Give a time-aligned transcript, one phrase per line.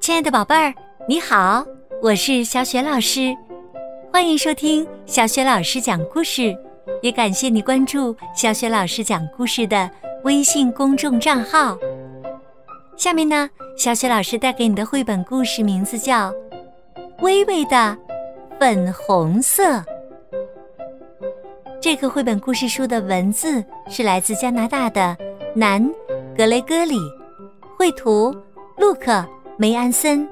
[0.00, 0.74] 亲爱的宝贝儿，
[1.08, 1.64] 你好，
[2.02, 3.34] 我是小雪老师，
[4.12, 6.54] 欢迎收听小雪老师讲故事，
[7.02, 9.90] 也感谢你关注小雪老师讲故事的
[10.24, 11.76] 微信公众账号。
[12.96, 16.30] 下面呢，小雪老师带给你的绘本故事名字叫
[17.22, 17.96] 《微微的
[18.60, 19.64] 粉红色》。
[21.80, 25.16] 这个绘本故事书的文字是来自加拿大的
[25.54, 25.86] 南
[26.36, 26.96] 格雷戈里，
[27.76, 28.34] 绘图
[28.76, 29.24] 陆克
[29.56, 30.28] 梅安森，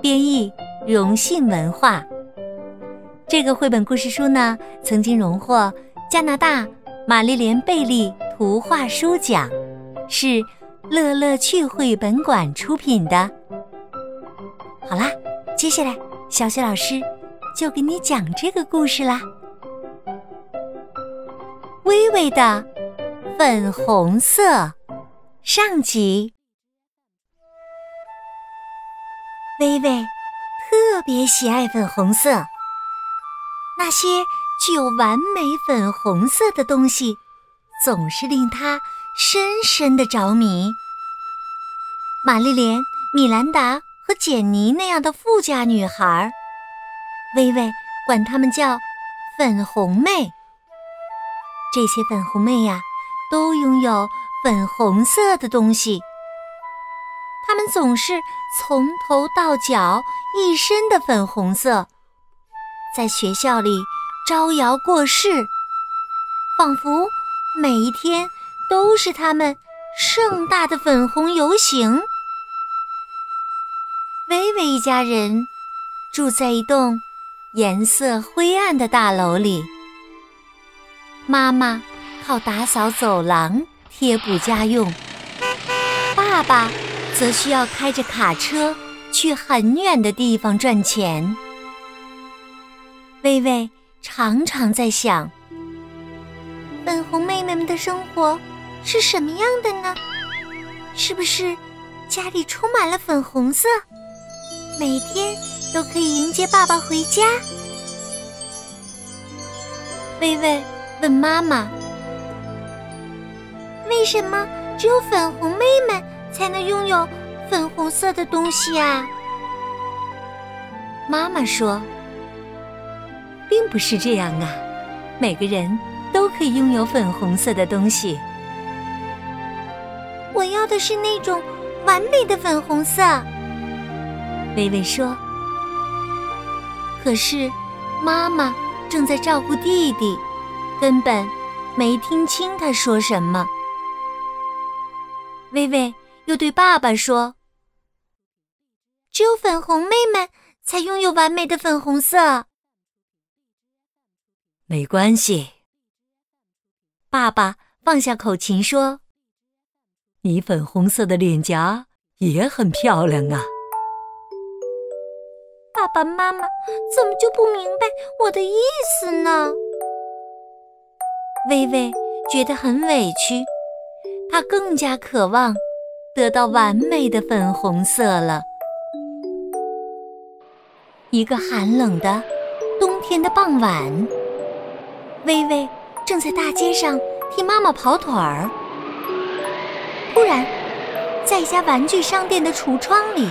[0.00, 0.52] 编译
[0.86, 2.04] 荣信文化。
[3.26, 5.72] 这个绘本故事书呢，曾经荣获
[6.10, 6.66] 加拿大
[7.06, 9.48] 玛丽莲贝利图画书奖，
[10.08, 10.42] 是。
[10.90, 13.30] 乐乐趣绘本馆出品的。
[14.86, 15.10] 好啦，
[15.56, 15.96] 接下来
[16.28, 17.00] 小雪老师
[17.56, 19.18] 就给你讲这个故事啦。
[21.84, 22.62] 微微的
[23.38, 24.74] 粉红色，
[25.42, 26.33] 上集。
[29.60, 32.44] 微微特别喜爱粉红色，
[33.78, 34.24] 那些
[34.64, 37.16] 具有完美粉红色的东西，
[37.84, 38.80] 总是令他。
[39.16, 40.72] 深深的着迷。
[42.26, 42.80] 玛丽莲、
[43.14, 46.32] 米兰达和简妮那样的富家女孩，
[47.36, 47.70] 微微
[48.08, 48.76] 管她们叫
[49.38, 50.32] “粉红妹”。
[51.72, 52.80] 这些粉红妹呀，
[53.30, 54.08] 都拥有
[54.42, 56.00] 粉红色的东西。
[57.72, 58.14] 总是
[58.60, 60.02] 从头到脚
[60.38, 61.86] 一身的粉红色，
[62.96, 63.78] 在学校里
[64.28, 65.46] 招摇过市，
[66.58, 67.08] 仿佛
[67.60, 68.28] 每一天。
[68.70, 69.58] 都是他们
[70.00, 72.00] 盛大的粉红游行。
[74.26, 75.46] 薇薇一家人
[76.14, 76.98] 住在一栋
[77.52, 79.62] 颜色灰暗的大楼里。
[81.26, 81.82] 妈妈
[82.26, 84.92] 靠打扫走廊贴补家用，
[86.16, 86.70] 爸爸
[87.18, 88.74] 则需要开着卡车
[89.12, 91.36] 去很远的地方赚钱。
[93.22, 93.70] 薇薇
[94.02, 95.30] 常常在想，
[96.84, 98.38] 粉红妹妹们的生活。
[98.86, 99.94] 是什么样的呢？
[100.94, 101.56] 是不是
[102.06, 103.66] 家里充满了粉红色，
[104.78, 105.34] 每天
[105.72, 107.22] 都可以迎接爸爸回家？
[110.20, 110.62] 微微
[111.00, 111.66] 问妈妈
[113.88, 114.46] ：“为什么
[114.78, 117.08] 只有粉红妹妹才能拥有
[117.48, 119.06] 粉红色的东西啊？”
[121.08, 121.80] 妈妈说
[123.48, 124.48] ：“并不是这样啊，
[125.18, 125.78] 每个人
[126.12, 128.18] 都可以拥有粉红色的东西。”
[130.34, 131.40] 我要的是那种
[131.86, 133.02] 完美的粉红色。
[134.56, 135.16] 微微说
[137.04, 137.50] ：“可是
[138.02, 138.52] 妈妈
[138.88, 140.16] 正在照顾弟弟，
[140.80, 141.26] 根本
[141.76, 143.46] 没听清他说什么。”
[145.52, 145.94] 微微
[146.26, 147.36] 又对爸爸说
[149.12, 150.30] ：“只有粉红妹妹
[150.62, 152.46] 才拥有完美的粉红色。”
[154.66, 155.50] 没关系。
[157.10, 159.00] 爸爸放下口琴说。
[160.22, 161.86] 你粉红色的脸颊
[162.16, 163.42] 也很漂亮啊！
[165.74, 166.48] 爸爸妈妈
[166.96, 167.86] 怎么就不明白
[168.18, 168.54] 我的意
[168.98, 169.52] 思呢？
[171.50, 171.92] 微微
[172.32, 173.44] 觉得很委屈，
[174.30, 175.54] 她更加渴望
[176.14, 178.44] 得到完美的粉红色了。
[181.10, 182.22] 一个寒冷的
[182.78, 184.06] 冬天的傍晚，
[185.24, 185.68] 微微
[186.06, 187.00] 正在大街上
[187.34, 188.48] 替妈妈跑腿儿。
[190.12, 190.46] 突然，
[191.24, 193.28] 在一家玩具商店的橱窗里，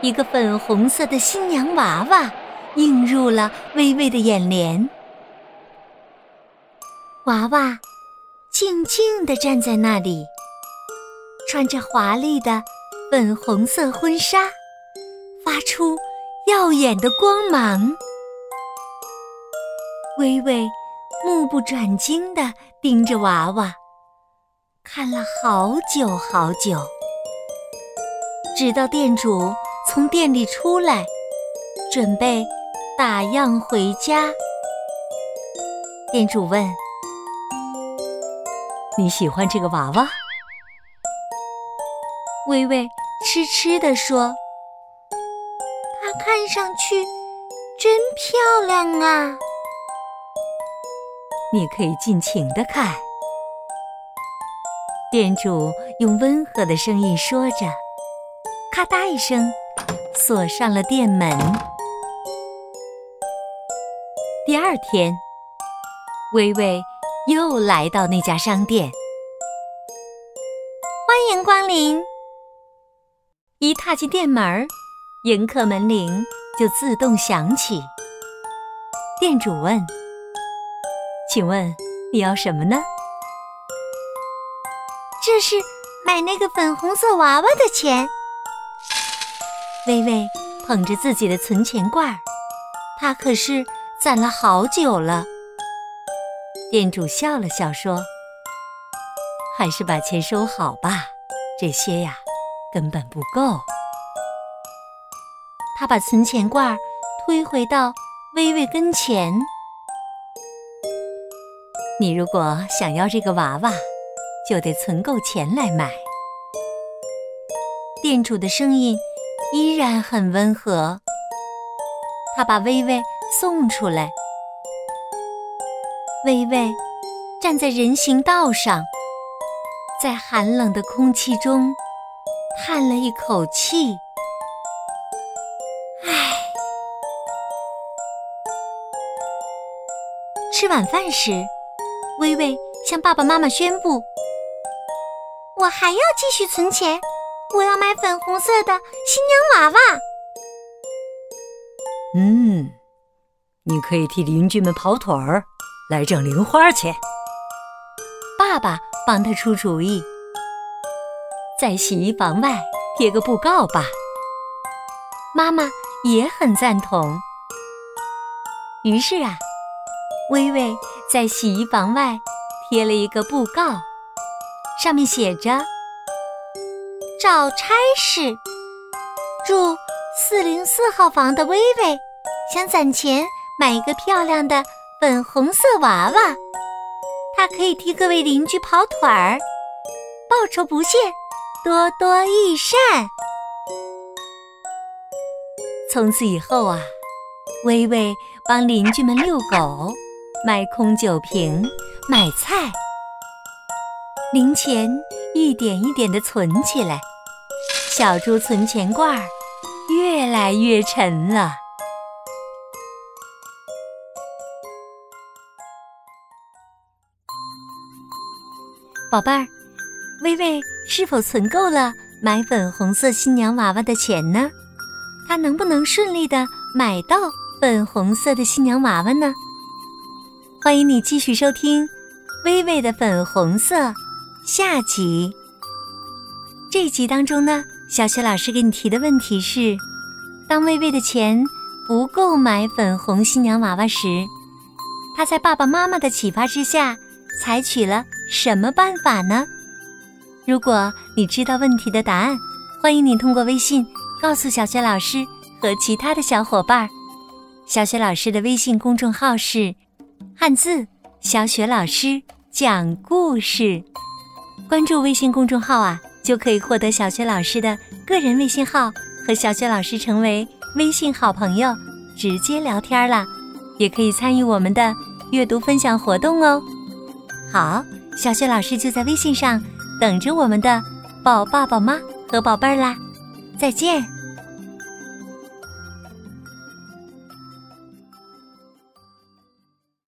[0.00, 2.30] 一个粉红色的新娘娃娃
[2.76, 4.88] 映入了微微的眼帘。
[7.24, 7.80] 娃娃
[8.52, 10.24] 静静地站在那里，
[11.48, 12.62] 穿着华丽的
[13.08, 14.50] 粉红色婚纱，
[15.44, 15.96] 发出
[16.48, 17.96] 耀眼的光芒。
[20.18, 20.66] 微微
[21.24, 22.52] 目不转睛地
[22.82, 23.72] 盯着娃娃。
[24.82, 26.80] 看了好久好久，
[28.56, 29.54] 直到店主
[29.88, 31.06] 从店里出来，
[31.92, 32.44] 准备
[32.98, 34.32] 打烊回家。
[36.10, 36.68] 店主问
[38.98, 40.08] ：“你喜欢这个娃娃？”
[42.48, 42.88] 微微
[43.24, 44.32] 痴痴地说
[46.00, 47.04] ：“它看上去
[47.76, 49.36] 真漂亮啊！”
[51.52, 52.94] 你可以尽情的看。
[55.10, 57.66] 店主用温和的声音说着，
[58.72, 59.52] 咔嗒一声，
[60.14, 61.28] 锁上了店门。
[64.46, 65.12] 第二天，
[66.32, 66.80] 微微
[67.28, 68.88] 又来到那家商店。
[71.08, 72.00] 欢迎光临。
[73.58, 74.68] 一踏进店门，
[75.22, 76.26] 迎客门铃
[76.58, 77.80] 就自动响起。
[79.18, 79.80] 店主问
[81.32, 81.74] ：“请问
[82.12, 82.76] 你要什么呢？”
[85.24, 85.56] 这是
[86.04, 88.06] 买那个粉红色娃娃的钱。
[89.86, 90.26] 微微
[90.66, 92.14] 捧着自己的存钱罐，
[93.00, 93.64] 他可是
[94.02, 95.24] 攒了好久了。
[96.70, 98.00] 店主笑了笑说
[99.56, 101.06] ：“还是把钱收好吧，
[101.58, 102.18] 这些呀
[102.76, 103.58] 根本不够。”
[105.80, 106.76] 他把存钱罐
[107.24, 107.94] 推回到
[108.34, 109.32] 微微跟前
[111.98, 113.72] ：“你如果想要这个娃娃，
[114.50, 115.90] 就得存够钱来买。”
[118.02, 118.98] 店主的声音。
[119.52, 121.00] 依然很温和。
[122.34, 123.00] 他把微微
[123.40, 124.10] 送出来。
[126.26, 126.68] 微微
[127.40, 128.82] 站在人行道上，
[130.02, 131.72] 在寒冷的空气中
[132.58, 133.96] 叹了一口气
[136.06, 136.32] ：“唉。”
[140.52, 141.32] 吃晚饭时，
[142.20, 142.56] 微微
[142.88, 144.02] 向爸爸妈妈宣布
[145.60, 147.00] ：“我还要继续存钱。”
[147.54, 148.72] 我要买粉红色的
[149.06, 149.78] 新娘娃娃。
[152.16, 152.72] 嗯，
[153.62, 155.44] 你可以替邻居们跑腿儿，
[155.88, 156.92] 来挣零花钱。
[158.36, 160.02] 爸爸帮他出主意，
[161.58, 162.62] 在洗衣房外
[162.98, 163.86] 贴个布告吧。
[165.34, 165.64] 妈妈
[166.04, 167.16] 也很赞同。
[168.84, 169.38] 于是啊，
[170.30, 170.76] 微微
[171.10, 172.18] 在洗衣房外
[172.68, 173.80] 贴了一个布告，
[174.82, 175.64] 上面写着。
[177.18, 178.36] 找差事，
[179.46, 179.74] 住
[180.18, 181.98] 四零四号房的微微
[182.52, 183.24] 想攒钱
[183.58, 184.62] 买一个漂亮的
[185.00, 186.36] 粉红色娃娃，
[187.34, 189.38] 她可以替各位邻居跑腿儿，
[190.28, 191.00] 报酬不限，
[191.66, 192.78] 多多益善。
[195.92, 196.78] 从此以后啊，
[197.64, 198.14] 微微
[198.46, 199.92] 帮邻居们遛狗、
[200.46, 201.68] 卖空酒瓶、
[202.08, 202.70] 买菜。
[204.32, 204.88] 零钱
[205.34, 207.00] 一点一点的存起来，
[207.90, 209.20] 小猪存钱罐
[209.88, 211.50] 越来越沉了。
[219.10, 219.44] 宝贝儿，
[220.22, 221.92] 微微是否存够了
[222.22, 224.50] 买粉红色新娘娃娃的钱呢？
[225.28, 227.16] 她能不能顺利的买到
[227.60, 229.34] 粉红色的新娘娃娃呢？
[230.62, 231.86] 欢迎你继续收听
[232.44, 233.92] 微微的粉红色。
[234.44, 235.32] 下集，
[236.70, 239.76] 这一集当中呢，小雪老师给你提的问题是：
[240.48, 241.44] 当微微的钱
[241.86, 244.06] 不够买粉红新娘娃娃时，
[245.16, 246.96] 她在爸爸妈妈的启发之下，
[247.42, 249.44] 采取了什么办法呢？
[250.46, 252.38] 如果你知道问题的答案，
[252.80, 253.84] 欢迎你通过微信
[254.22, 255.26] 告诉小雪老师
[255.60, 256.88] 和其他的小伙伴。
[257.66, 259.74] 小雪老师的微信公众号是
[260.38, 260.86] “汉字
[261.20, 263.82] 小雪老师讲故事”。
[264.70, 267.76] 关注微信公众号啊，就可以获得小雪老师的
[268.06, 268.92] 个人微信号，
[269.26, 271.74] 和小雪老师成为微信好朋友，
[272.16, 273.26] 直接聊天啦。
[273.78, 274.94] 也可以参与我们的
[275.32, 276.62] 阅读分享活动哦。
[277.52, 277.84] 好，
[278.16, 279.60] 小雪老师就在微信上
[280.00, 280.82] 等着我们的
[281.22, 282.96] 宝爸宝妈和宝贝儿啦。
[283.58, 284.15] 再见。